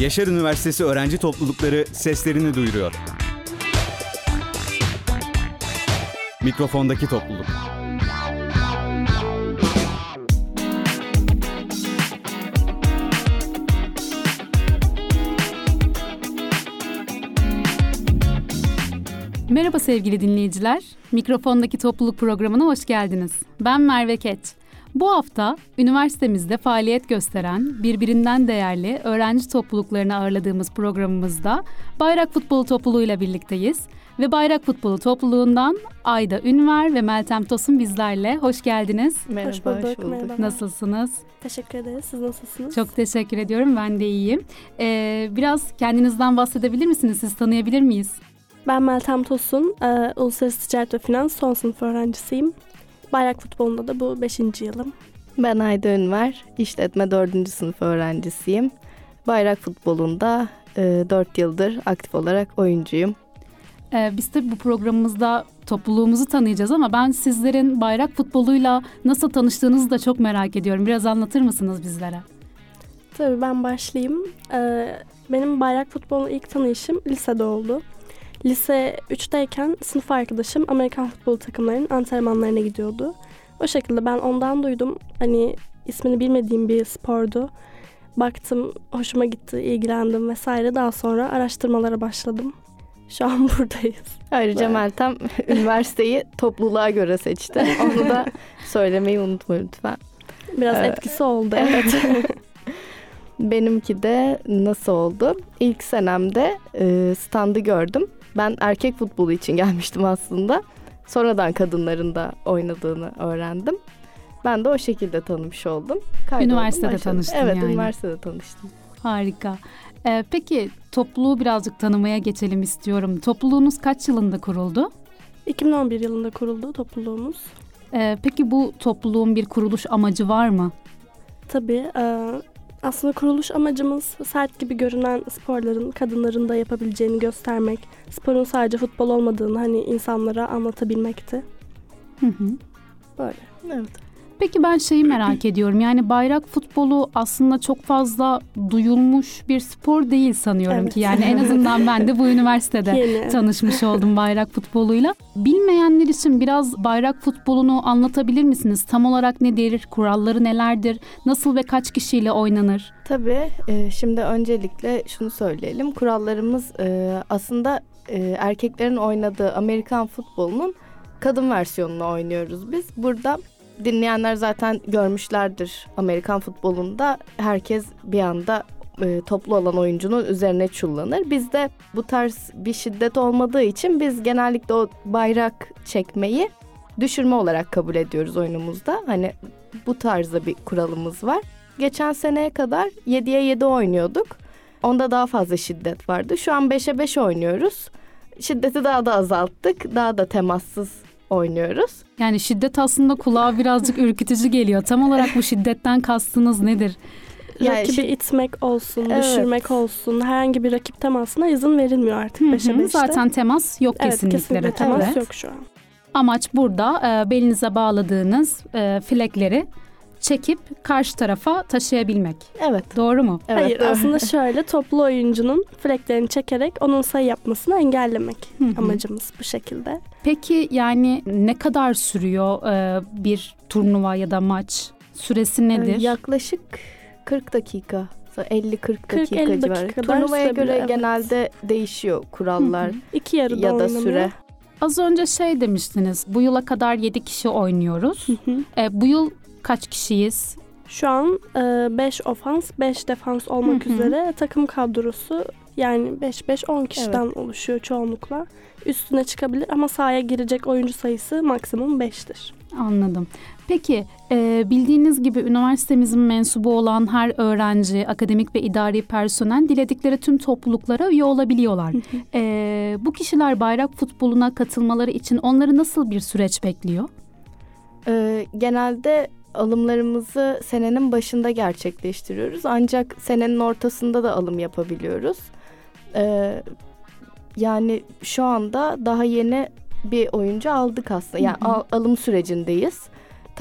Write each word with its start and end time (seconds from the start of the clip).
Yaşar 0.00 0.26
Üniversitesi 0.26 0.84
öğrenci 0.84 1.18
toplulukları 1.18 1.84
seslerini 1.92 2.54
duyuruyor. 2.54 2.92
Mikrofondaki 6.42 7.06
topluluk. 7.06 7.46
Merhaba 19.50 19.78
sevgili 19.78 20.20
dinleyiciler. 20.20 20.82
Mikrofondaki 21.12 21.78
topluluk 21.78 22.18
programına 22.18 22.64
hoş 22.64 22.84
geldiniz. 22.84 23.32
Ben 23.60 23.80
Merve 23.80 24.16
Keç. 24.16 24.61
Bu 24.94 25.10
hafta 25.10 25.56
üniversitemizde 25.78 26.56
faaliyet 26.56 27.08
gösteren 27.08 27.82
birbirinden 27.82 28.48
değerli 28.48 29.00
öğrenci 29.04 29.48
topluluklarını 29.48 30.16
ağırladığımız 30.16 30.70
programımızda 30.70 31.64
Bayrak 32.00 32.32
Futbolu 32.32 32.64
topluluğuyla 32.64 33.20
birlikteyiz. 33.20 33.80
Ve 34.18 34.32
Bayrak 34.32 34.64
Futbolu 34.64 34.98
topluluğundan 34.98 35.78
Ayda 36.04 36.40
Ünver 36.40 36.94
ve 36.94 37.00
Meltem 37.02 37.44
Tosun 37.44 37.78
bizlerle. 37.78 38.36
Hoş 38.36 38.62
geldiniz. 38.62 39.16
Merhaba, 39.28 39.50
hoş 39.50 39.64
bulduk. 39.64 39.84
Hoş 39.84 39.98
bulduk. 39.98 40.10
Merhaba. 40.10 40.42
Nasılsınız? 40.42 41.18
Teşekkür 41.42 41.78
ederiz. 41.78 42.04
Siz 42.04 42.20
nasılsınız? 42.20 42.74
Çok 42.74 42.96
teşekkür 42.96 43.38
ediyorum. 43.38 43.76
Ben 43.76 44.00
de 44.00 44.08
iyiyim. 44.08 44.44
Ee, 44.80 45.28
biraz 45.30 45.76
kendinizden 45.76 46.36
bahsedebilir 46.36 46.86
misiniz? 46.86 47.18
Siz 47.18 47.34
tanıyabilir 47.34 47.80
miyiz? 47.80 48.12
Ben 48.66 48.82
Meltem 48.82 49.22
Tosun. 49.22 49.74
Ee, 49.82 50.12
Uluslararası 50.16 50.68
Ticaret 50.68 50.94
ve 50.94 50.98
Finans 50.98 51.36
son 51.36 51.54
sınıf 51.54 51.82
öğrencisiyim. 51.82 52.52
Bayrak 53.12 53.42
futbolunda 53.42 53.88
da 53.88 54.00
bu 54.00 54.20
5. 54.20 54.38
yılım. 54.38 54.92
Ben 55.38 55.58
Ayda 55.58 55.88
Ünver, 55.88 56.44
işletme 56.58 57.10
4. 57.10 57.48
sınıf 57.48 57.82
öğrencisiyim. 57.82 58.70
Bayrak 59.26 59.58
futbolunda 59.58 60.48
e, 60.76 60.82
4 61.10 61.38
yıldır 61.38 61.78
aktif 61.86 62.14
olarak 62.14 62.48
oyuncuyum. 62.58 63.14
Ee, 63.92 64.12
biz 64.16 64.34
de 64.34 64.50
bu 64.50 64.56
programımızda 64.56 65.44
topluluğumuzu 65.66 66.26
tanıyacağız 66.26 66.70
ama 66.70 66.92
ben 66.92 67.10
sizlerin 67.10 67.80
bayrak 67.80 68.10
futboluyla 68.10 68.82
nasıl 69.04 69.30
tanıştığınızı 69.30 69.90
da 69.90 69.98
çok 69.98 70.20
merak 70.20 70.56
ediyorum. 70.56 70.86
Biraz 70.86 71.06
anlatır 71.06 71.40
mısınız 71.40 71.82
bizlere? 71.82 72.20
Tabii 73.18 73.40
ben 73.40 73.62
başlayayım. 73.62 74.26
Ee, 74.52 74.96
benim 75.30 75.60
bayrak 75.60 75.88
futbolu 75.88 76.28
ilk 76.28 76.50
tanışım 76.50 77.00
lisede 77.06 77.44
oldu. 77.44 77.80
Lise 78.44 78.96
3'teyken 79.10 79.76
sınıf 79.84 80.10
arkadaşım 80.10 80.64
Amerikan 80.68 81.08
futbolu 81.08 81.38
takımlarının 81.38 81.88
antrenmanlarına 81.90 82.60
gidiyordu. 82.60 83.14
O 83.60 83.66
şekilde 83.66 84.04
ben 84.04 84.18
ondan 84.18 84.62
duydum. 84.62 84.98
Hani 85.18 85.56
ismini 85.86 86.20
bilmediğim 86.20 86.68
bir 86.68 86.84
spordu. 86.84 87.50
Baktım, 88.16 88.72
hoşuma 88.90 89.24
gitti, 89.24 89.60
ilgilendim 89.60 90.28
vesaire. 90.28 90.74
Daha 90.74 90.92
sonra 90.92 91.30
araştırmalara 91.30 92.00
başladım. 92.00 92.52
Şu 93.08 93.24
an 93.24 93.48
buradayız. 93.58 94.18
Ayrıca 94.30 94.64
evet. 94.64 94.74
Meltem 94.74 95.16
üniversiteyi 95.48 96.24
topluluğa 96.38 96.90
göre 96.90 97.18
seçti. 97.18 97.66
Onu 97.82 98.08
da 98.08 98.24
söylemeyi 98.66 99.20
unutma 99.20 99.54
lütfen. 99.54 99.96
Biraz 100.56 100.76
ee, 100.76 100.86
etkisi 100.86 101.22
oldu. 101.22 101.56
Evet. 101.58 101.94
Benimki 103.40 104.02
de 104.02 104.38
nasıl 104.48 104.92
oldu? 104.92 105.36
İlk 105.60 105.82
senemde 105.82 106.58
e, 106.74 107.14
standı 107.18 107.60
gördüm. 107.60 108.06
Ben 108.36 108.56
erkek 108.60 108.98
futbolu 108.98 109.32
için 109.32 109.56
gelmiştim 109.56 110.04
aslında. 110.04 110.62
Sonradan 111.06 111.52
kadınların 111.52 112.14
da 112.14 112.32
oynadığını 112.44 113.12
öğrendim. 113.18 113.78
Ben 114.44 114.64
de 114.64 114.68
o 114.68 114.78
şekilde 114.78 115.20
tanımış 115.20 115.66
oldum. 115.66 115.98
Kaydoldum, 116.30 116.56
üniversitede 116.56 116.98
tanıştım 116.98 117.38
evet, 117.42 117.56
yani. 117.56 117.64
Evet 117.64 117.74
üniversitede 117.74 118.16
tanıştım. 118.16 118.70
Harika. 119.02 119.58
Ee, 120.06 120.24
peki 120.30 120.70
topluluğu 120.92 121.40
birazcık 121.40 121.78
tanımaya 121.78 122.18
geçelim 122.18 122.62
istiyorum. 122.62 123.20
Topluluğunuz 123.20 123.78
kaç 123.78 124.08
yılında 124.08 124.38
kuruldu? 124.38 124.90
2011 125.46 126.00
yılında 126.00 126.30
kuruldu 126.30 126.72
topluluğumuz. 126.72 127.36
Ee, 127.94 128.18
peki 128.22 128.50
bu 128.50 128.72
topluluğun 128.78 129.36
bir 129.36 129.46
kuruluş 129.46 129.86
amacı 129.90 130.28
var 130.28 130.48
mı? 130.48 130.72
Tabii. 131.48 131.90
E, 131.96 132.30
aslında 132.82 133.12
kuruluş 133.12 133.50
amacımız 133.50 134.04
sert 134.26 134.58
gibi 134.58 134.76
görünen 134.76 135.24
sporların 135.30 135.90
kadınların 135.90 136.48
da 136.48 136.54
yapabileceğini 136.54 137.18
göstermek. 137.18 137.78
Sporun 138.10 138.44
sadece 138.44 138.78
futbol 138.78 139.10
olmadığını 139.10 139.58
hani 139.58 139.80
insanlara 139.82 140.48
anlatabilmekti. 140.48 141.42
Hı 142.20 142.26
hı. 142.26 142.48
Böyle. 143.18 143.36
Evet. 143.66 144.11
Peki 144.42 144.62
ben 144.62 144.78
şeyi 144.78 145.04
merak 145.04 145.44
ediyorum. 145.44 145.80
Yani 145.80 146.08
bayrak 146.08 146.48
futbolu 146.48 147.10
aslında 147.14 147.60
çok 147.60 147.82
fazla 147.82 148.40
duyulmuş 148.70 149.48
bir 149.48 149.60
spor 149.60 150.10
değil 150.10 150.32
sanıyorum 150.32 150.78
evet. 150.78 150.94
ki. 150.94 151.00
Yani 151.00 151.24
en 151.24 151.38
azından 151.38 151.86
ben 151.86 152.08
de 152.08 152.18
bu 152.18 152.28
üniversitede 152.28 152.90
Yeni. 152.90 153.28
tanışmış 153.28 153.82
oldum 153.82 154.16
bayrak 154.16 154.50
futboluyla. 154.50 155.14
Bilmeyenler 155.36 156.06
için 156.06 156.40
biraz 156.40 156.84
bayrak 156.84 157.22
futbolunu 157.22 157.88
anlatabilir 157.88 158.42
misiniz? 158.42 158.82
Tam 158.84 159.04
olarak 159.04 159.40
nedir? 159.40 159.86
Kuralları 159.90 160.44
nelerdir? 160.44 160.98
Nasıl 161.26 161.56
ve 161.56 161.62
kaç 161.62 161.90
kişiyle 161.90 162.32
oynanır? 162.32 162.92
Tabii. 163.04 163.48
E, 163.68 163.90
şimdi 163.90 164.20
öncelikle 164.20 165.02
şunu 165.06 165.30
söyleyelim. 165.30 165.92
Kurallarımız 165.92 166.80
e, 166.80 167.16
aslında 167.30 167.80
e, 168.08 168.18
erkeklerin 168.38 168.96
oynadığı 168.96 169.52
Amerikan 169.52 170.06
futbolunun 170.06 170.74
kadın 171.22 171.50
versiyonunu 171.50 172.08
oynuyoruz 172.08 172.72
biz. 172.72 172.86
Burada 172.96 173.38
dinleyenler 173.84 174.34
zaten 174.34 174.80
görmüşlerdir 174.86 175.86
Amerikan 175.96 176.40
futbolunda 176.40 177.18
herkes 177.36 177.84
bir 178.04 178.20
anda 178.20 178.62
e, 179.02 179.20
toplu 179.26 179.56
olan 179.56 179.78
oyuncunun 179.78 180.24
üzerine 180.24 180.68
çullanır. 180.68 181.30
Bizde 181.30 181.70
bu 181.94 182.02
tarz 182.02 182.50
bir 182.54 182.72
şiddet 182.72 183.18
olmadığı 183.18 183.62
için 183.62 184.00
biz 184.00 184.22
genellikle 184.22 184.74
o 184.74 184.88
bayrak 185.04 185.68
çekmeyi 185.84 186.50
düşürme 187.00 187.34
olarak 187.34 187.72
kabul 187.72 187.94
ediyoruz 187.94 188.36
oyunumuzda. 188.36 189.02
Hani 189.06 189.32
bu 189.86 189.98
tarzda 189.98 190.46
bir 190.46 190.54
kuralımız 190.54 191.24
var. 191.24 191.42
Geçen 191.78 192.12
seneye 192.12 192.50
kadar 192.50 192.88
7'ye 193.06 193.44
7 193.44 193.64
oynuyorduk. 193.64 194.26
Onda 194.82 195.10
daha 195.10 195.26
fazla 195.26 195.56
şiddet 195.56 196.08
vardı. 196.08 196.38
Şu 196.38 196.52
an 196.54 196.68
5'e 196.68 196.98
5 196.98 197.18
oynuyoruz. 197.18 197.90
Şiddeti 198.40 198.84
daha 198.84 199.06
da 199.06 199.14
azalttık. 199.14 199.94
Daha 199.94 200.18
da 200.18 200.26
temassız 200.26 200.92
oynuyoruz. 201.32 201.90
Yani 202.18 202.40
şiddet 202.40 202.78
aslında 202.78 203.14
kulağa 203.14 203.58
birazcık 203.58 203.98
ürkütücü 203.98 204.48
geliyor. 204.48 204.82
Tam 204.82 205.02
olarak 205.02 205.28
bu 205.36 205.42
şiddetten 205.42 206.00
kastınız 206.00 206.60
nedir? 206.60 206.96
Yani 207.60 207.80
Rakibi 207.80 207.96
şi- 207.96 208.06
itmek 208.06 208.64
olsun, 208.64 209.10
evet. 209.10 209.24
düşürmek 209.24 209.70
olsun, 209.70 210.20
herhangi 210.20 210.64
bir 210.64 210.72
rakip 210.72 211.00
temasına 211.00 211.48
izin 211.48 211.78
verilmiyor 211.78 212.16
artık 212.16 212.42
5'e 212.42 212.72
5'te. 212.72 212.88
Zaten 212.88 213.28
temas 213.28 213.80
yok 213.80 213.96
evet, 214.00 214.10
kesinlikle. 214.10 214.38
kesinlikle 214.38 214.70
temas 214.72 215.04
evet. 215.06 215.16
yok 215.16 215.34
şu 215.34 215.48
an. 215.48 215.54
Amaç 216.14 216.54
burada 216.54 217.00
e, 217.26 217.30
belinize 217.30 217.74
bağladığınız 217.74 218.60
e, 218.74 219.00
filekleri 219.06 219.66
çekip 220.22 220.84
karşı 220.84 221.16
tarafa 221.16 221.62
taşıyabilmek. 221.62 222.36
Evet. 222.70 222.96
Doğru 222.96 223.24
mu? 223.24 223.40
Evet, 223.48 223.64
Hayır 223.64 223.80
doğru. 223.80 223.88
aslında 223.88 224.18
şöyle 224.18 224.62
toplu 224.62 225.02
oyuncunun 225.02 225.64
fleklerini 225.78 226.28
çekerek 226.28 226.72
onun 226.80 227.02
sayı 227.02 227.26
yapmasını 227.26 227.78
engellemek 227.78 228.36
amacımız 228.76 229.32
bu 229.40 229.44
şekilde. 229.44 230.00
Peki 230.24 230.68
yani 230.70 231.22
ne 231.26 231.54
kadar 231.54 231.94
sürüyor 231.94 232.62
e, 232.66 233.02
bir 233.12 233.56
turnuva 233.68 234.14
ya 234.14 234.30
da 234.30 234.40
maç? 234.40 234.90
Süresi 235.14 235.68
nedir? 235.68 235.96
Ee, 235.98 236.02
yaklaşık 236.02 236.60
40 237.24 237.52
dakika. 237.52 238.08
50-40 238.36 239.18
dakika 239.20 239.60
civarı. 239.60 239.92
Turnuvaya 239.92 240.50
göre 240.50 240.76
evet. 240.78 240.88
genelde 240.88 241.50
değişiyor 241.62 242.24
kurallar 242.30 242.88
hı 242.88 242.92
hı. 242.92 243.00
İki 243.12 243.36
yarıda 243.36 243.66
ya 243.66 243.78
da 243.78 243.88
süre. 243.88 244.30
Az 244.80 244.98
önce 244.98 245.26
şey 245.26 245.60
demiştiniz. 245.60 246.24
Bu 246.28 246.42
yıla 246.42 246.64
kadar 246.64 246.94
7 246.94 247.20
kişi 247.20 247.48
oynuyoruz. 247.48 248.28
Hı 248.28 248.32
hı. 248.32 248.58
E, 248.78 249.00
bu 249.00 249.06
yıl 249.06 249.30
kaç 249.62 249.86
kişiyiz? 249.86 250.56
Şu 250.88 251.08
an 251.08 251.38
5 251.98 252.20
e, 252.20 252.24
ofans, 252.24 252.70
5 252.78 253.08
defans 253.08 253.48
olmak 253.48 253.86
hı 253.86 253.90
hı. 253.90 253.94
üzere 253.94 254.32
takım 254.36 254.66
kadrosu 254.66 255.44
yani 255.76 256.08
5-5-10 256.08 256.88
kişiden 256.88 257.24
evet. 257.24 257.36
oluşuyor 257.36 257.78
çoğunlukla. 257.78 258.46
Üstüne 258.86 259.24
çıkabilir 259.24 259.66
ama 259.68 259.88
sahaya 259.88 260.20
girecek 260.20 260.66
oyuncu 260.66 260.92
sayısı 260.92 261.42
maksimum 261.42 262.00
5'tir. 262.00 262.52
Anladım. 262.78 263.26
Peki 263.68 264.04
e, 264.30 264.64
bildiğiniz 264.70 265.22
gibi 265.22 265.38
üniversitemizin 265.38 266.20
mensubu 266.20 266.78
olan 266.78 267.12
her 267.12 267.32
öğrenci, 267.36 268.08
akademik 268.08 268.54
ve 268.54 268.60
idari 268.60 269.02
personel 269.02 269.68
diledikleri 269.68 270.16
tüm 270.16 270.38
topluluklara 270.38 271.10
üye 271.10 271.24
olabiliyorlar. 271.24 271.94
e, 272.34 272.96
bu 273.00 273.12
kişiler 273.12 273.60
bayrak 273.60 273.94
futboluna 273.94 274.54
katılmaları 274.54 275.10
için 275.10 275.36
onları 275.36 275.76
nasıl 275.76 276.10
bir 276.10 276.20
süreç 276.20 276.64
bekliyor? 276.64 277.08
E, 278.08 278.46
genelde 278.58 279.28
alımlarımızı 279.54 280.60
senenin 280.64 281.12
başında 281.12 281.50
gerçekleştiriyoruz. 281.50 282.66
Ancak 282.66 283.16
senenin 283.20 283.58
ortasında 283.58 284.22
da 284.22 284.36
alım 284.36 284.58
yapabiliyoruz. 284.58 285.38
Ee, 286.14 286.62
yani 287.56 288.02
şu 288.22 288.44
anda 288.44 288.96
daha 289.04 289.24
yeni 289.24 289.68
bir 290.04 290.28
oyuncu 290.32 290.72
aldık 290.72 291.10
aslında. 291.10 291.44
Yani 291.44 291.56
al, 291.60 291.82
alım 291.92 292.16
sürecindeyiz. 292.16 293.02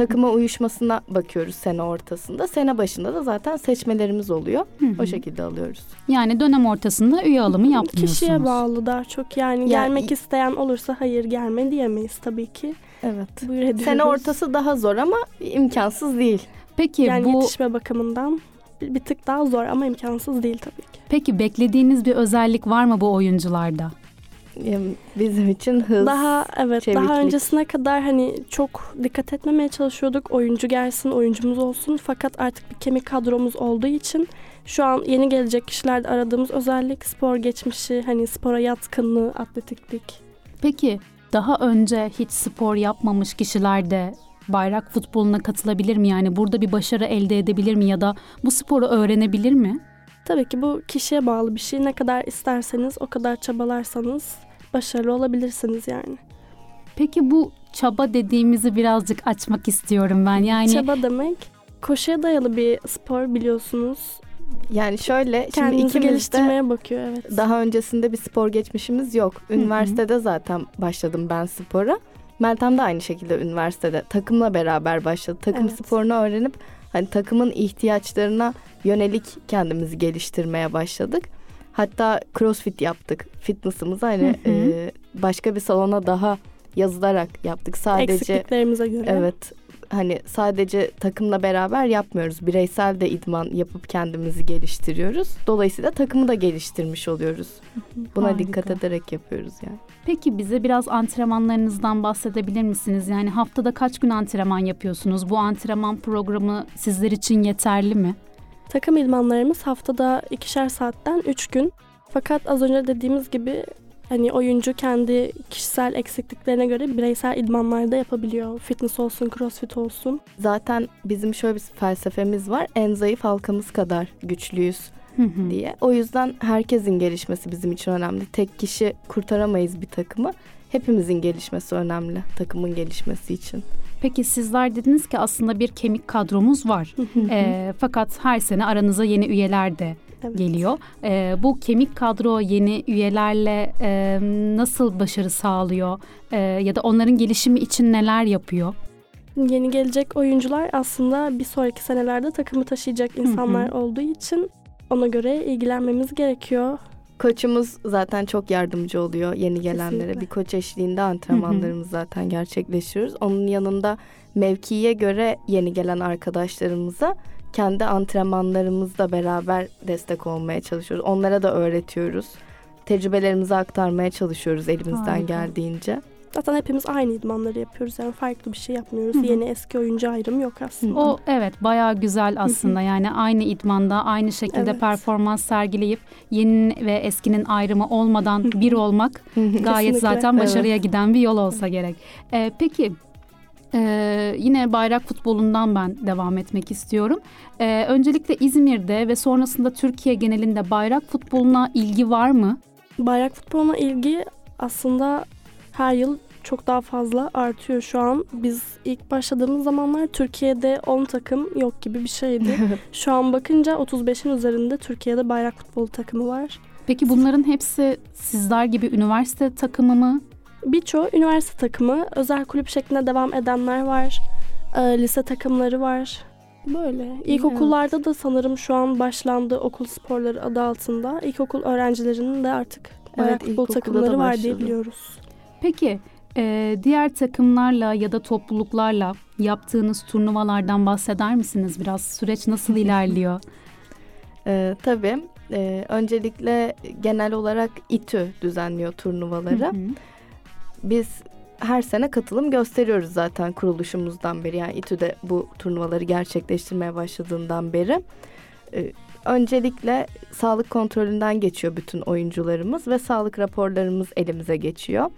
Takıma 0.01 0.30
uyuşmasına 0.30 1.01
bakıyoruz 1.07 1.56
sene 1.56 1.81
ortasında. 1.81 2.48
Sene 2.48 2.77
başında 2.77 3.13
da 3.13 3.24
zaten 3.24 3.57
seçmelerimiz 3.57 4.31
oluyor. 4.31 4.65
Hı 4.80 4.86
hı. 4.86 5.01
O 5.03 5.06
şekilde 5.06 5.44
alıyoruz. 5.44 5.83
Yani 6.07 6.39
dönem 6.39 6.65
ortasında 6.65 7.24
üye 7.24 7.42
alımı 7.42 7.68
yapmıyorsunuz. 7.68 8.19
Kişiye 8.19 8.45
bağlı 8.45 8.86
daha 8.86 9.03
çok 9.03 9.38
yani 9.38 9.59
Yani- 9.59 9.69
gelmek 9.69 10.12
isteyen 10.12 10.51
olursa 10.51 10.95
hayır 11.00 11.25
gelme 11.25 11.71
diyemeyiz 11.71 12.18
tabii 12.18 12.45
ki. 12.45 12.75
Evet. 13.03 13.30
Buyur 13.48 13.62
ediyoruz. 13.62 13.83
Sene 13.83 14.03
ortası 14.03 14.53
daha 14.53 14.75
zor 14.75 14.95
ama 14.95 15.18
imkansız 15.39 16.18
değil. 16.18 16.42
Peki 16.77 17.01
yani 17.01 17.25
bu 17.25 17.30
yetişme 17.42 17.74
bakımından 17.74 18.42
bir, 18.81 18.95
bir 18.95 19.00
tık 19.00 19.27
daha 19.27 19.45
zor 19.45 19.63
ama 19.63 19.86
imkansız 19.86 20.44
değil 20.44 20.57
tabii 20.57 20.81
ki. 20.81 21.00
peki 21.09 21.39
beklediğiniz 21.39 22.06
bir 22.06 22.15
özellik 22.15 22.68
var 22.68 22.86
mı 22.86 23.01
bu 23.01 23.13
oyuncularda? 23.13 23.92
Bizim 25.15 25.49
için 25.49 25.79
hız. 25.81 26.05
Daha 26.05 26.45
evet 26.57 26.83
çeviklik. 26.83 27.09
daha 27.09 27.19
öncesine 27.19 27.65
kadar 27.65 28.01
hani 28.01 28.35
çok 28.49 28.95
dikkat 29.03 29.33
etmemeye 29.33 29.69
çalışıyorduk. 29.69 30.31
Oyuncu 30.31 30.67
gelsin, 30.67 31.11
oyuncumuz 31.11 31.57
olsun. 31.57 31.99
Fakat 32.03 32.41
artık 32.41 32.71
bir 32.71 32.75
kemik 32.75 33.05
kadromuz 33.05 33.55
olduğu 33.55 33.87
için 33.87 34.27
şu 34.65 34.85
an 34.85 35.03
yeni 35.07 35.29
gelecek 35.29 35.67
kişilerde 35.67 36.07
aradığımız 36.07 36.51
özellik 36.51 37.05
spor 37.05 37.35
geçmişi, 37.35 38.01
hani 38.05 38.27
spora 38.27 38.59
yatkınlığı, 38.59 39.31
atletiklik. 39.31 40.21
Peki 40.61 40.99
daha 41.33 41.55
önce 41.55 42.11
hiç 42.19 42.31
spor 42.31 42.75
yapmamış 42.75 43.33
kişiler 43.33 43.89
de 43.89 44.13
bayrak 44.47 44.91
futboluna 44.93 45.39
katılabilir 45.39 45.97
mi? 45.97 46.07
Yani 46.07 46.35
burada 46.35 46.61
bir 46.61 46.71
başarı 46.71 47.05
elde 47.05 47.39
edebilir 47.39 47.75
mi 47.75 47.85
ya 47.85 48.01
da 48.01 48.15
bu 48.43 48.51
sporu 48.51 48.85
öğrenebilir 48.85 49.51
mi? 49.51 49.79
Tabii 50.25 50.45
ki 50.45 50.61
bu 50.61 50.81
kişiye 50.87 51.25
bağlı 51.25 51.55
bir 51.55 51.59
şey. 51.59 51.85
Ne 51.85 51.93
kadar 51.93 52.23
isterseniz, 52.23 52.97
o 52.99 53.07
kadar 53.07 53.35
çabalarsanız 53.35 54.35
başarılı 54.73 55.13
olabilirsiniz 55.13 55.88
yani. 55.88 56.18
Peki 56.95 57.31
bu 57.31 57.51
çaba 57.73 58.13
dediğimizi 58.13 58.75
birazcık 58.75 59.27
açmak 59.27 59.68
istiyorum 59.68 60.25
ben. 60.25 60.38
Yani 60.38 60.73
Çaba 60.73 61.01
demek 61.01 61.38
koşuya 61.81 62.23
dayalı 62.23 62.57
bir 62.57 62.79
spor 62.88 63.33
biliyorsunuz. 63.35 64.00
Yani 64.73 64.97
şöyle 64.97 65.41
şimdi 65.41 65.51
Kendinizi 65.51 65.94
de 65.94 66.07
geliştirmeye 66.07 66.69
bakıyor 66.69 67.01
evet. 67.01 67.38
daha 67.38 67.62
öncesinde 67.62 68.12
bir 68.12 68.18
spor 68.18 68.47
geçmişimiz 68.47 69.15
yok. 69.15 69.33
Üniversitede 69.50 70.19
zaten 70.19 70.65
başladım 70.77 71.27
ben 71.29 71.45
spora. 71.45 72.00
Meltem 72.39 72.77
de 72.77 72.81
aynı 72.81 73.01
şekilde 73.01 73.39
üniversitede 73.39 74.03
takımla 74.09 74.53
beraber 74.53 75.06
başladı. 75.06 75.38
Takım 75.41 75.67
Evet. 75.67 75.85
sporunu 75.85 76.13
öğrenip 76.13 76.53
hani 76.94 77.07
takımın 77.07 77.51
ihtiyaçlarına 77.51 78.53
yönelik 78.83 79.24
kendimizi 79.47 79.97
geliştirmeye 79.97 80.74
başladık. 80.74 81.24
Hatta 81.71 82.19
crossfit 82.39 82.81
yaptık. 82.81 83.27
Fitness'ımızı 83.41 84.06
hani 84.06 84.35
e, 84.45 84.60
başka 85.13 85.55
bir 85.55 85.59
salona 85.59 86.05
daha 86.05 86.37
yazılarak 86.75 87.29
yaptık. 87.45 87.77
Sadece 87.77 88.13
Eksikliklerimize 88.13 88.87
göre. 88.87 89.05
Evet. 89.09 89.53
Hani 89.89 90.19
sadece 90.25 90.91
takımla 90.91 91.43
beraber 91.43 91.85
yapmıyoruz. 91.85 92.47
Bireysel 92.47 92.99
de 93.01 93.09
idman 93.09 93.49
yapıp 93.53 93.89
kendimizi 93.89 94.45
geliştiriyoruz. 94.45 95.29
Dolayısıyla 95.47 95.91
takımı 95.91 96.27
da 96.27 96.33
geliştirmiş 96.33 97.07
oluyoruz. 97.07 97.47
Buna 98.15 98.27
Harika. 98.27 98.39
dikkat 98.39 98.71
ederek 98.71 99.11
yapıyoruz 99.11 99.53
yani. 99.65 99.77
Peki 100.05 100.37
bize 100.37 100.63
biraz 100.63 100.87
antrenmanlarınızdan 100.87 102.03
bahsedebilir 102.03 102.61
misiniz? 102.61 103.07
Yani 103.07 103.29
haftada 103.29 103.71
kaç 103.71 103.99
gün 103.99 104.09
antrenman 104.09 104.59
yapıyorsunuz? 104.59 105.29
Bu 105.29 105.37
antrenman 105.37 105.97
programı 105.97 106.65
sizler 106.75 107.11
için 107.11 107.43
yeterli 107.43 107.95
mi? 107.95 108.15
Takım 108.69 108.97
idmanlarımız 108.97 109.61
haftada 109.61 110.21
ikişer 110.29 110.69
saatten 110.69 111.23
3 111.27 111.47
gün. 111.47 111.73
Fakat 112.09 112.49
az 112.49 112.61
önce 112.61 112.87
dediğimiz 112.87 113.29
gibi 113.29 113.63
hani 114.11 114.31
oyuncu 114.31 114.73
kendi 114.73 115.31
kişisel 115.49 115.93
eksikliklerine 115.95 116.65
göre 116.65 116.97
bireysel 116.97 117.37
idmanlar 117.37 117.91
da 117.91 117.95
yapabiliyor. 117.95 118.59
Fitness 118.59 118.99
olsun, 118.99 119.29
crossfit 119.37 119.77
olsun. 119.77 120.19
Zaten 120.39 120.87
bizim 121.05 121.33
şöyle 121.33 121.55
bir 121.55 121.59
felsefemiz 121.59 122.49
var. 122.49 122.67
En 122.75 122.93
zayıf 122.93 123.23
halkamız 123.23 123.71
kadar 123.71 124.07
güçlüyüz 124.23 124.79
diye. 125.49 125.75
O 125.81 125.93
yüzden 125.93 126.33
herkesin 126.39 126.99
gelişmesi 126.99 127.51
bizim 127.51 127.71
için 127.71 127.91
önemli. 127.91 128.25
Tek 128.25 128.59
kişi 128.59 128.93
kurtaramayız 129.07 129.81
bir 129.81 129.87
takımı. 129.87 130.31
Hepimizin 130.71 131.21
gelişmesi 131.21 131.75
önemli 131.75 132.23
takımın 132.37 132.75
gelişmesi 132.75 133.33
için. 133.33 133.63
Peki 134.01 134.23
sizler 134.23 134.75
dediniz 134.75 135.09
ki 135.09 135.19
aslında 135.19 135.59
bir 135.59 135.67
kemik 135.67 136.07
kadromuz 136.07 136.69
var. 136.69 136.95
Ee, 137.29 137.73
fakat 137.79 138.23
her 138.23 138.39
sene 138.39 138.65
aranıza 138.65 139.03
yeni 139.03 139.25
üyeler 139.25 139.79
de 139.79 139.95
Evet. 140.23 140.38
geliyor. 140.38 140.77
Ee, 141.03 141.35
bu 141.44 141.59
kemik 141.59 141.95
kadro 141.95 142.39
yeni 142.39 142.83
üyelerle 142.88 143.73
e, 143.81 144.19
nasıl 144.57 145.00
başarı 145.00 145.29
sağlıyor? 145.29 146.00
Ee, 146.31 146.38
ya 146.38 146.75
da 146.75 146.81
onların 146.81 147.18
gelişimi 147.18 147.59
için 147.59 147.94
neler 147.94 148.23
yapıyor? 148.23 148.73
Yeni 149.38 149.71
gelecek 149.71 150.18
oyuncular 150.18 150.69
aslında 150.73 151.39
bir 151.39 151.44
sonraki 151.44 151.83
senelerde 151.83 152.31
takımı 152.31 152.63
taşıyacak 152.65 153.18
insanlar 153.18 153.71
olduğu 153.71 154.01
için 154.01 154.50
ona 154.89 155.07
göre 155.07 155.45
ilgilenmemiz 155.45 156.15
gerekiyor. 156.15 156.77
Koçumuz 157.19 157.77
zaten 157.85 158.25
çok 158.25 158.51
yardımcı 158.51 159.01
oluyor 159.01 159.33
yeni 159.33 159.62
gelenlere. 159.62 160.00
Kesinlikle. 160.00 160.21
Bir 160.21 160.25
koç 160.25 160.53
eşliğinde 160.53 161.01
antrenmanlarımızı 161.01 161.89
zaten 161.89 162.29
gerçekleştiriyoruz. 162.29 163.15
Onun 163.21 163.47
yanında 163.47 163.97
mevkiye 164.35 164.94
göre 164.94 165.38
yeni 165.47 165.74
gelen 165.74 166.00
arkadaşlarımıza 166.00 167.15
kendi 167.53 167.86
antrenmanlarımızla 167.86 169.12
beraber 169.12 169.68
destek 169.88 170.27
olmaya 170.27 170.62
çalışıyoruz. 170.62 171.06
Onlara 171.06 171.44
da 171.44 171.53
öğretiyoruz. 171.53 172.25
Tecrübelerimizi 172.86 173.56
aktarmaya 173.56 174.12
çalışıyoruz 174.12 174.69
elimizden 174.69 175.06
Harika. 175.06 175.25
geldiğince. 175.25 176.01
Zaten 176.36 176.56
hepimiz 176.56 176.86
aynı 176.86 177.13
idmanları 177.13 177.59
yapıyoruz. 177.59 178.00
Yani 178.00 178.12
farklı 178.12 178.53
bir 178.53 178.57
şey 178.57 178.75
yapmıyoruz. 178.75 179.15
Hı 179.15 179.19
hı. 179.19 179.25
Yeni 179.25 179.44
eski 179.44 179.80
oyuncu 179.80 180.09
ayrımı 180.12 180.42
yok 180.42 180.53
aslında. 180.62 181.00
O 181.00 181.19
evet 181.27 181.53
bayağı 181.63 181.95
güzel 181.95 182.36
aslında. 182.38 182.81
Yani 182.81 183.12
aynı 183.12 183.44
idmanda 183.44 184.06
aynı 184.06 184.31
şekilde 184.31 184.69
Evet. 184.71 184.80
performans 184.80 185.44
sergileyip 185.44 186.00
yeni 186.31 186.75
ve 186.86 186.94
eskinin 186.94 187.45
ayrımı 187.45 187.88
olmadan 187.88 188.44
bir 188.44 188.74
olmak 188.74 189.21
gayet 189.36 189.63
Kesinlikle. 189.65 190.00
zaten 190.00 190.33
Evet. 190.33 190.44
başarıya 190.44 190.77
giden 190.77 191.13
bir 191.13 191.19
yol 191.19 191.38
olsa 191.38 191.68
gerek. 191.68 191.95
Ee, 192.33 192.51
peki 192.59 192.92
ee, 193.73 194.35
yine 194.38 194.73
bayrak 194.73 195.03
futbolundan 195.03 195.75
ben 195.75 196.07
devam 196.07 196.38
etmek 196.38 196.71
istiyorum. 196.71 197.19
Ee, 197.59 197.85
öncelikle 197.89 198.35
İzmir'de 198.35 199.07
ve 199.07 199.15
sonrasında 199.15 199.73
Türkiye 199.73 200.15
genelinde 200.15 200.69
bayrak 200.69 201.03
futboluna 201.03 201.71
ilgi 201.73 202.09
var 202.09 202.31
mı? 202.31 202.57
Bayrak 203.00 203.35
futboluna 203.35 203.77
ilgi 203.77 204.25
aslında 204.59 205.25
her 205.71 205.94
yıl 205.94 206.18
çok 206.44 206.68
daha 206.68 206.81
fazla 206.81 207.29
artıyor 207.33 207.81
şu 207.81 208.00
an. 208.00 208.25
Biz 208.33 208.63
ilk 208.85 209.12
başladığımız 209.12 209.63
zamanlar 209.63 210.07
Türkiye'de 210.07 210.79
10 210.85 211.06
takım 211.06 211.59
yok 211.59 211.81
gibi 211.81 212.03
bir 212.03 212.09
şeydi. 212.09 212.57
şu 212.91 213.12
an 213.12 213.33
bakınca 213.33 213.74
35'in 213.74 214.31
üzerinde 214.38 214.77
Türkiye'de 214.77 215.29
bayrak 215.29 215.57
futbolu 215.57 215.88
takımı 215.88 216.27
var. 216.27 216.60
Peki 216.88 217.10
bunların 217.10 217.48
hepsi 217.48 217.98
sizler 218.13 218.65
gibi 218.65 218.88
üniversite 218.88 219.55
takımı 219.55 219.95
mı? 219.95 220.22
Birçoğu 220.65 221.10
üniversite 221.13 221.58
takımı, 221.58 222.06
özel 222.15 222.46
kulüp 222.46 222.68
şeklinde 222.68 223.08
devam 223.08 223.34
edenler 223.34 223.84
var. 223.84 224.22
Ee, 224.75 224.82
lise 224.82 225.24
takımları 225.24 225.82
var. 225.82 226.24
Böyle. 226.68 227.08
İlkokullarda 227.25 228.03
da 228.06 228.13
sanırım 228.13 228.58
şu 228.58 228.74
an 228.75 229.00
başlandı 229.00 229.58
okul 229.60 229.86
sporları 229.86 230.44
adı 230.44 230.62
altında. 230.62 231.20
İlkokul 231.22 231.63
öğrencilerinin 231.63 232.44
de 232.44 232.51
artık 232.51 232.89
bayrak 233.18 233.32
Evet, 233.32 233.44
futbol 233.44 233.65
takımları 233.65 234.18
var 234.18 234.38
diye 234.38 234.60
biliyoruz. 234.60 235.18
Peki 235.62 236.00
e, 236.38 236.75
diğer 236.84 237.13
takımlarla 237.13 237.94
ya 237.94 238.12
da 238.12 238.20
topluluklarla 238.20 239.13
yaptığınız 239.39 240.03
turnuvalardan 240.03 240.86
bahseder 240.86 241.36
misiniz 241.36 241.80
biraz? 241.80 242.01
Süreç 242.01 242.48
nasıl 242.48 242.75
ilerliyor? 242.77 243.39
Ee, 244.48 244.75
tabii. 244.84 245.24
Ee, 245.51 245.86
öncelikle 245.89 246.75
genel 247.01 247.34
olarak 247.34 247.72
İTÜ 247.89 248.27
düzenliyor 248.41 248.91
turnuvaları. 248.91 249.65
Hı 249.65 249.70
hı. 249.70 249.75
Biz 250.83 251.07
her 251.59 251.81
sene 251.81 252.11
katılım 252.11 252.51
gösteriyoruz 252.51 253.13
zaten 253.13 253.51
kuruluşumuzdan 253.51 254.43
beri. 254.43 254.57
Yani 254.57 254.73
İTÜ'de 254.73 255.15
bu 255.23 255.47
turnuvaları 255.59 256.03
gerçekleştirmeye 256.03 256.95
başladığından 256.95 257.73
beri. 257.73 258.03
Ee, 258.73 258.91
öncelikle 259.25 260.07
sağlık 260.31 260.69
kontrolünden 260.69 261.39
geçiyor 261.39 261.75
bütün 261.75 262.01
oyuncularımız 262.01 262.88
ve 262.88 263.00
sağlık 263.00 263.39
raporlarımız 263.39 264.07
elimize 264.17 264.57
geçiyor. 264.57 265.11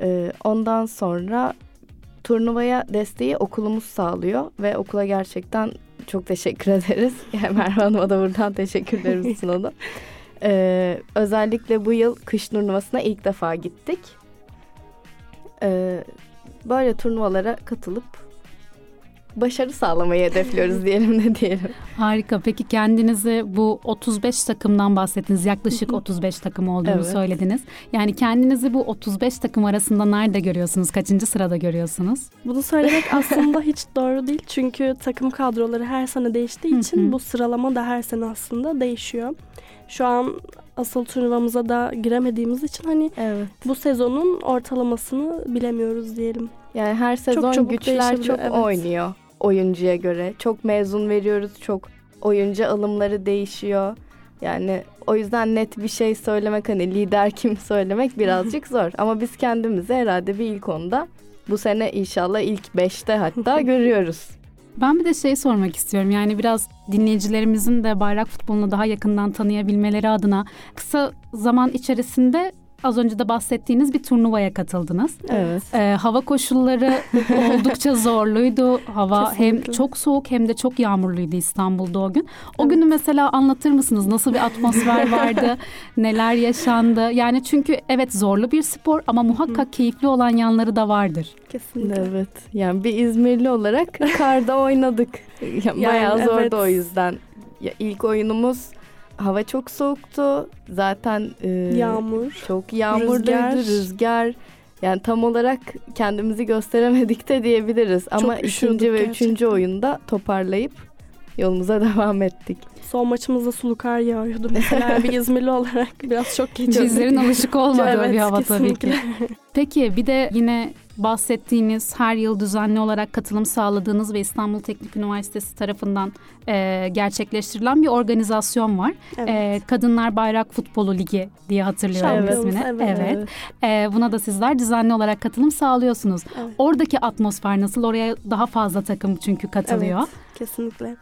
Ee, 0.00 0.32
ondan 0.44 0.86
sonra 0.86 1.54
turnuvaya 2.24 2.84
desteği 2.88 3.36
okulumuz 3.36 3.84
sağlıyor 3.84 4.50
ve 4.60 4.76
okula 4.76 5.04
gerçekten 5.04 5.72
çok 6.06 6.26
teşekkür 6.26 6.72
ederiz. 6.72 7.14
Yani 7.32 7.56
Merve 7.56 7.70
Hanım'a 7.70 8.10
da 8.10 8.20
buradan 8.20 8.52
teşekkürlerimizi 8.52 9.34
sunalım. 9.40 9.72
Ee, 10.42 11.00
özellikle 11.14 11.84
bu 11.84 11.92
yıl 11.92 12.14
kış 12.14 12.48
turnuvasına 12.48 13.00
ilk 13.00 13.24
defa 13.24 13.54
gittik. 13.54 13.98
Ee, 15.62 16.04
böyle 16.64 16.94
turnuvalara 16.94 17.56
katılıp 17.64 18.04
başarı 19.36 19.72
sağlamayı 19.72 20.30
hedefliyoruz 20.30 20.84
diyelim 20.84 21.18
ne 21.18 21.34
diyelim. 21.34 21.68
Harika. 21.96 22.40
Peki 22.40 22.64
kendinizi 22.64 23.42
bu 23.46 23.80
35 23.84 24.44
takımdan 24.44 24.96
bahsettiniz. 24.96 25.46
Yaklaşık 25.46 25.92
35 25.92 26.38
takım 26.38 26.68
olduğunu 26.68 26.90
Evet. 26.94 27.06
söylediniz. 27.06 27.62
Yani 27.92 28.14
kendinizi 28.16 28.74
bu 28.74 28.80
35 28.82 29.38
takım 29.38 29.64
arasında 29.64 30.04
nerede 30.04 30.40
görüyorsunuz? 30.40 30.90
Kaçıncı 30.90 31.26
sırada 31.26 31.56
görüyorsunuz? 31.56 32.20
Bunu 32.44 32.62
söylemek 32.62 33.14
aslında 33.14 33.60
hiç 33.60 33.84
doğru 33.96 34.26
değil. 34.26 34.42
Çünkü 34.46 34.94
takım 35.02 35.30
kadroları 35.30 35.84
her 35.84 36.06
sene 36.06 36.34
değiştiği 36.34 36.78
için 36.78 37.12
bu 37.12 37.18
sıralama 37.18 37.74
da 37.74 37.86
her 37.86 38.02
sene 38.02 38.24
aslında 38.24 38.80
değişiyor. 38.80 39.34
Şu 39.88 40.06
an 40.06 40.40
asıl 40.76 41.04
turnuvamıza 41.04 41.68
da 41.68 41.92
giremediğimiz 42.02 42.62
için 42.62 42.84
hani 42.84 43.10
Evet. 43.16 43.46
bu 43.66 43.74
sezonun 43.74 44.40
ortalamasını 44.40 45.44
bilemiyoruz 45.46 46.16
diyelim. 46.16 46.50
Yani 46.74 46.94
her 46.94 47.16
sezon 47.16 47.52
çabuk 47.52 47.70
güçler 47.70 48.22
çok 48.22 48.38
evet. 48.38 48.52
oynuyor 48.52 49.14
oyuncuya 49.44 49.96
göre. 49.96 50.34
Çok 50.38 50.64
mezun 50.64 51.08
veriyoruz, 51.08 51.60
çok 51.60 51.88
oyuncu 52.22 52.66
alımları 52.66 53.26
değişiyor. 53.26 53.96
Yani 54.40 54.82
o 55.06 55.16
yüzden 55.16 55.54
net 55.54 55.78
bir 55.78 55.88
şey 55.88 56.14
söylemek 56.14 56.68
hani 56.68 56.94
lider 56.94 57.30
kim 57.30 57.56
söylemek 57.56 58.18
birazcık 58.18 58.66
zor. 58.66 58.90
Ama 58.98 59.20
biz 59.20 59.36
kendimizi 59.36 59.94
herhalde 59.94 60.38
bir 60.38 60.44
ilk 60.44 60.68
onda 60.68 61.08
bu 61.48 61.58
sene 61.58 61.92
inşallah 61.92 62.40
ilk 62.40 62.76
beşte 62.76 63.16
hatta 63.16 63.60
görüyoruz. 63.72 64.28
Ben 64.80 64.98
bir 64.98 65.04
de 65.04 65.14
şey 65.14 65.36
sormak 65.36 65.76
istiyorum. 65.76 66.10
Yani 66.10 66.38
biraz 66.38 66.68
dinleyicilerimizin 66.92 67.84
de 67.84 68.00
bayrak 68.00 68.28
futbolunu 68.28 68.70
daha 68.70 68.86
yakından 68.86 69.32
tanıyabilmeleri 69.32 70.08
adına 70.08 70.44
kısa 70.74 71.12
zaman 71.32 71.70
içerisinde 71.70 72.52
az 72.84 72.98
önce 72.98 73.18
de 73.18 73.28
bahsettiğiniz 73.28 73.94
bir 73.94 74.02
turnuvaya 74.02 74.54
katıldınız. 74.54 75.14
Evet. 75.28 75.62
Ee, 75.74 75.96
hava 76.00 76.20
koşulları 76.20 76.94
oldukça 77.54 77.94
zorluydu. 77.94 78.80
Hava 78.94 79.32
hem 79.32 79.36
Kesinlikle. 79.50 79.72
çok 79.72 79.96
soğuk 79.98 80.30
hem 80.30 80.48
de 80.48 80.54
çok 80.54 80.78
yağmurluydu 80.78 81.36
İstanbul'da 81.36 81.98
o 81.98 82.12
gün. 82.12 82.26
O 82.58 82.68
günü 82.68 82.84
mesela 82.84 83.30
anlatır 83.30 83.70
mısınız? 83.70 84.06
Nasıl 84.06 84.34
bir 84.34 84.44
atmosfer 84.44 85.12
vardı? 85.12 85.58
neler 85.96 86.34
yaşandı? 86.34 87.12
Yani 87.12 87.44
çünkü 87.44 87.76
evet 87.88 88.12
zorlu 88.12 88.50
bir 88.50 88.62
spor 88.62 89.00
ama 89.06 89.22
muhakkak 89.22 89.72
keyifli 89.72 90.08
olan 90.08 90.30
yanları 90.30 90.76
da 90.76 90.88
vardır. 90.88 91.28
Kesinlikle. 91.48 92.04
Evet. 92.10 92.28
Yani 92.52 92.84
bir 92.84 92.98
İzmirli 92.98 93.50
olarak 93.50 93.98
karda 94.18 94.58
oynadık. 94.58 95.08
Ya, 95.64 95.76
bayağı 95.76 96.16
evet. 96.16 96.26
zordu 96.26 96.56
o 96.56 96.66
yüzden. 96.66 97.14
Ya 97.60 97.72
ilk 97.78 98.04
oyunumuz 98.04 98.68
hava 99.16 99.42
çok 99.42 99.70
soğuktu. 99.70 100.50
Zaten 100.68 101.30
e, 101.42 101.48
Yağmur. 101.76 102.42
çok 102.46 102.72
yağmurluydu, 102.72 103.16
Rüzgar. 103.26 103.56
rüzgar. 103.56 104.34
Yani 104.82 105.00
tam 105.02 105.24
olarak 105.24 105.60
kendimizi 105.94 106.46
gösteremedik 106.46 107.28
de 107.28 107.42
diyebiliriz. 107.42 108.04
Ama 108.10 108.36
ikinci 108.38 108.92
ve 108.92 108.96
gerçekten. 108.98 109.10
üçüncü 109.26 109.46
oyunda 109.46 109.98
toparlayıp 110.06 110.72
yolumuza 111.38 111.80
devam 111.94 112.22
ettik. 112.22 112.58
Son 112.90 113.06
maçımızda 113.08 113.52
sulu 113.52 113.76
kar 113.76 113.98
yağıyordu 113.98 114.48
mesela 114.52 115.02
bir 115.02 115.12
İzmirli 115.18 115.50
olarak 115.50 115.88
biraz 116.02 116.36
çok 116.36 116.54
geçirdik. 116.54 116.82
Bizlerin 116.82 117.16
alışık 117.16 117.56
olmadığı 117.56 117.88
Evet, 117.90 118.12
bir 118.12 118.18
hava 118.18 118.42
tabii 118.42 118.44
kesinlikle. 118.48 118.90
ki. 118.90 118.98
Peki 119.54 119.96
bir 119.96 120.06
de 120.06 120.30
yine 120.34 120.72
bahsettiğiniz 120.96 122.00
her 122.00 122.16
yıl 122.16 122.40
düzenli 122.40 122.80
olarak 122.80 123.12
katılım 123.12 123.46
sağladığınız 123.46 124.14
ve 124.14 124.20
İstanbul 124.20 124.60
Teknik 124.60 124.96
Üniversitesi 124.96 125.56
tarafından 125.56 126.12
e, 126.48 126.88
gerçekleştirilen 126.92 127.82
bir 127.82 127.88
organizasyon 127.88 128.78
var. 128.78 128.92
Evet. 129.18 129.28
E, 129.28 129.60
Kadınlar 129.66 130.16
Bayrak 130.16 130.54
Futbolu 130.54 130.94
Ligi 130.94 131.28
diye 131.48 131.62
hatırlıyorum 131.62 132.10
Şampiyonuz, 132.10 132.46
ismini. 132.54 132.82
evet. 132.82 133.28
E, 133.62 133.88
buna 133.94 134.12
da 134.12 134.18
sizler 134.18 134.58
düzenli 134.58 134.94
olarak 134.94 135.20
katılım 135.20 135.50
sağlıyorsunuz. 135.50 136.22
Evet. 136.40 136.54
Oradaki 136.58 137.00
atmosfer 137.00 137.60
nasıl? 137.60 137.84
Oraya 137.84 138.16
daha 138.30 138.46
fazla 138.46 138.82
takım 138.82 139.16
çünkü 139.16 139.48
katılıyor. 139.50 139.98
Evet, 139.98 140.08
kesinlikle. 140.34 140.96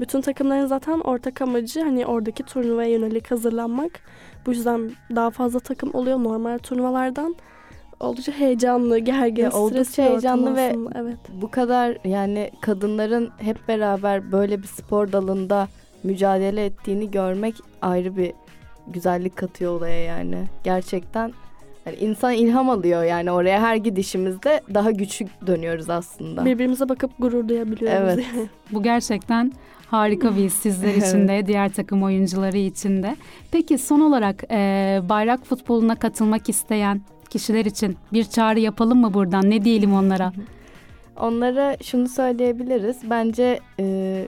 Bütün 0.00 0.20
takımların 0.20 0.66
zaten 0.66 1.00
ortak 1.00 1.42
amacı 1.42 1.80
hani 1.80 2.06
oradaki 2.06 2.42
turnuvaya 2.42 2.90
yönelik 2.90 3.30
hazırlanmak. 3.30 4.00
Bu 4.46 4.50
yüzden 4.50 4.90
daha 5.14 5.30
fazla 5.30 5.60
takım 5.60 5.90
oluyor 5.94 6.24
normal 6.24 6.58
turnuvalardan. 6.58 7.36
Oldukça 8.00 8.32
heyecanlı, 8.32 8.98
gergin, 8.98 9.42
Ya, 9.42 9.50
oldukça 9.52 10.02
heyecanlı 10.02 10.56
ve- 10.56 10.76
evet. 10.94 11.18
Bu 11.42 11.50
kadar 11.50 11.98
yani 12.04 12.50
kadınların 12.60 13.30
hep 13.38 13.68
beraber 13.68 14.32
böyle 14.32 14.62
bir 14.62 14.66
spor 14.66 15.12
dalında 15.12 15.68
mücadele 16.02 16.64
ettiğini 16.64 17.10
görmek 17.10 17.54
ayrı 17.82 18.16
bir 18.16 18.32
güzellik 18.86 19.36
katıyor 19.36 19.72
olaya 19.76 20.00
yani. 20.04 20.36
Gerçekten 20.64 21.32
yani 21.86 21.96
insan 21.96 22.32
ilham 22.32 22.70
alıyor 22.70 23.04
yani 23.04 23.30
oraya 23.30 23.60
her 23.60 23.76
gidişimizde 23.76 24.60
daha 24.74 24.90
güçlü 24.90 25.26
dönüyoruz 25.46 25.90
aslında. 25.90 26.44
Birbirimize 26.44 26.88
bakıp 26.88 27.10
gurur 27.18 27.48
duyabiliyoruz. 27.48 27.98
Evet. 27.98 28.24
yani. 28.34 28.48
Bu 28.72 28.82
gerçekten 28.82 29.52
harika 29.86 30.36
bir 30.36 30.40
his 30.40 30.54
sizler 30.54 30.94
için 30.94 31.28
de, 31.28 31.46
diğer 31.46 31.72
takım 31.72 32.02
oyuncuları 32.02 32.56
için 32.56 33.02
de. 33.02 33.16
Peki 33.52 33.78
son 33.78 34.00
olarak 34.00 34.44
e, 34.50 35.00
bayrak 35.08 35.46
futboluna 35.46 35.94
katılmak 35.96 36.48
isteyen 36.48 37.00
kişiler 37.36 37.64
için 37.64 37.96
bir 38.12 38.24
çağrı 38.24 38.60
yapalım 38.60 39.00
mı 39.00 39.14
buradan? 39.14 39.50
Ne 39.50 39.64
diyelim 39.64 39.94
onlara? 39.94 40.32
Onlara 41.20 41.76
şunu 41.82 42.08
söyleyebiliriz. 42.08 42.96
Bence 43.10 43.60
e, 43.80 44.24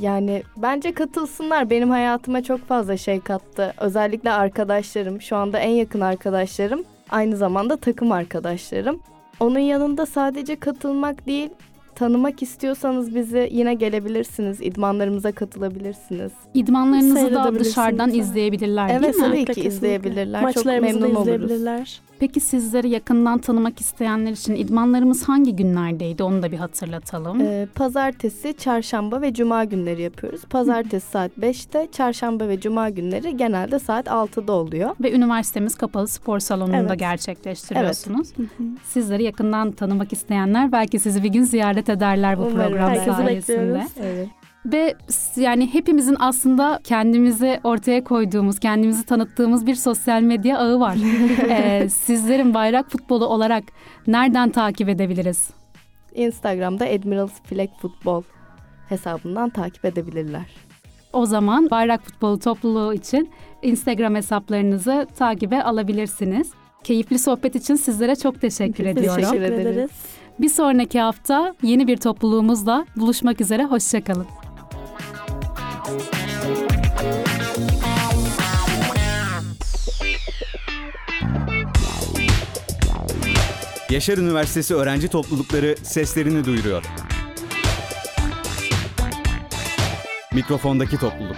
yani 0.00 0.42
bence 0.56 0.92
katılsınlar. 0.92 1.70
Benim 1.70 1.90
hayatıma 1.90 2.42
çok 2.42 2.60
fazla 2.60 2.96
şey 2.96 3.20
kattı. 3.20 3.74
Özellikle 3.80 4.32
arkadaşlarım, 4.32 5.20
şu 5.20 5.36
anda 5.36 5.58
en 5.58 5.70
yakın 5.70 6.00
arkadaşlarım, 6.00 6.84
aynı 7.10 7.36
zamanda 7.36 7.76
takım 7.76 8.12
arkadaşlarım. 8.12 9.00
Onun 9.40 9.58
yanında 9.58 10.06
sadece 10.06 10.56
katılmak 10.56 11.26
değil, 11.26 11.50
tanımak 11.94 12.42
istiyorsanız 12.42 13.14
bizi 13.14 13.48
yine 13.52 13.74
gelebilirsiniz. 13.74 14.60
İdmanlarımıza 14.60 15.32
katılabilirsiniz. 15.32 16.32
İdmanlarınızı 16.54 17.34
da 17.34 17.58
dışarıdan 17.58 18.10
izleyebilirler 18.10 18.88
Evet, 18.90 19.02
değil 19.02 19.16
mi? 19.16 19.44
tabii 19.44 19.54
ki 19.54 19.68
izleyebilirler. 19.68 20.40
Çok 20.40 20.56
Maçlarımızı 20.56 20.94
da 20.94 21.06
memnun 21.06 21.14
oluruz. 21.14 22.00
Peki 22.18 22.40
sizleri 22.40 22.88
yakından 22.88 23.38
tanımak 23.38 23.80
isteyenler 23.80 24.32
için 24.32 24.54
idmanlarımız 24.54 25.28
hangi 25.28 25.56
günlerdeydi? 25.56 26.22
Onu 26.22 26.42
da 26.42 26.52
bir 26.52 26.56
hatırlatalım. 26.56 27.40
Ee, 27.40 27.66
pazartesi, 27.74 28.54
çarşamba 28.58 29.22
ve 29.22 29.34
cuma 29.34 29.64
günleri 29.64 30.02
yapıyoruz. 30.02 30.40
Pazartesi 30.50 31.10
saat 31.10 31.38
5'te, 31.38 31.88
çarşamba 31.92 32.48
ve 32.48 32.60
cuma 32.60 32.90
günleri 32.90 33.36
genelde 33.36 33.78
saat 33.78 34.06
6'da 34.06 34.52
oluyor. 34.52 34.90
Ve 35.00 35.12
üniversitemiz 35.12 35.74
kapalı 35.74 36.08
spor 36.08 36.38
salonunda 36.38 36.76
Evet. 36.78 36.98
gerçekleştiriyorsunuz. 36.98 38.28
Hı. 38.36 38.42
Sizleri 38.84 39.22
yakından 39.22 39.72
tanımak 39.72 40.12
isteyenler 40.12 40.72
belki 40.72 40.98
sizi 40.98 41.22
bir 41.22 41.28
gün 41.28 41.42
ziyaret 41.42 41.88
ederler 41.88 42.38
bu 42.38 42.42
Umarım. 42.42 42.70
program 42.70 42.94
sayesinde. 42.94 43.26
bekliyoruz. 43.26 43.90
Evet. 44.02 44.28
Ve 44.72 44.94
yani 45.36 45.74
hepimizin 45.74 46.16
aslında 46.18 46.80
kendimizi 46.84 47.60
ortaya 47.64 48.04
koyduğumuz, 48.04 48.58
kendimizi 48.58 49.06
tanıttığımız 49.06 49.66
bir 49.66 49.74
sosyal 49.74 50.22
medya 50.22 50.58
ağı 50.58 50.80
var. 50.80 50.96
Ee, 51.48 51.88
sizlerin 51.88 52.54
bayrak 52.54 52.90
futbolu 52.90 53.26
olarak 53.26 53.64
nereden 54.06 54.50
takip 54.50 54.88
edebiliriz? 54.88 55.50
Instagram'da 56.14 56.86
Admirals 56.86 57.32
Flag 57.44 57.68
Futbol 57.78 58.22
hesabından 58.88 59.50
takip 59.50 59.84
edebilirler. 59.84 60.46
O 61.12 61.26
zaman 61.26 61.70
bayrak 61.70 62.02
futbolu 62.02 62.38
topluluğu 62.38 62.94
için 62.94 63.30
Instagram 63.62 64.14
hesaplarınızı 64.14 65.06
takibe 65.18 65.62
alabilirsiniz. 65.62 66.50
Keyifli 66.84 67.18
sohbet 67.18 67.54
için 67.54 67.74
sizlere 67.74 68.16
çok 68.16 68.40
teşekkür 68.40 68.84
Biz 68.84 68.92
ediyorum. 68.92 69.22
teşekkür 69.22 69.42
ederiz. 69.42 69.90
Bir 70.38 70.48
sonraki 70.48 71.00
hafta 71.00 71.54
yeni 71.62 71.86
bir 71.86 71.96
topluluğumuzla 71.96 72.86
buluşmak 72.96 73.40
üzere. 73.40 73.64
Hoşçakalın. 73.64 74.26
Yaşar 83.96 84.18
Üniversitesi 84.18 84.74
öğrenci 84.74 85.08
toplulukları 85.08 85.76
seslerini 85.82 86.44
duyuruyor. 86.44 86.84
Mikrofondaki 90.32 90.98
topluluk. 90.98 91.36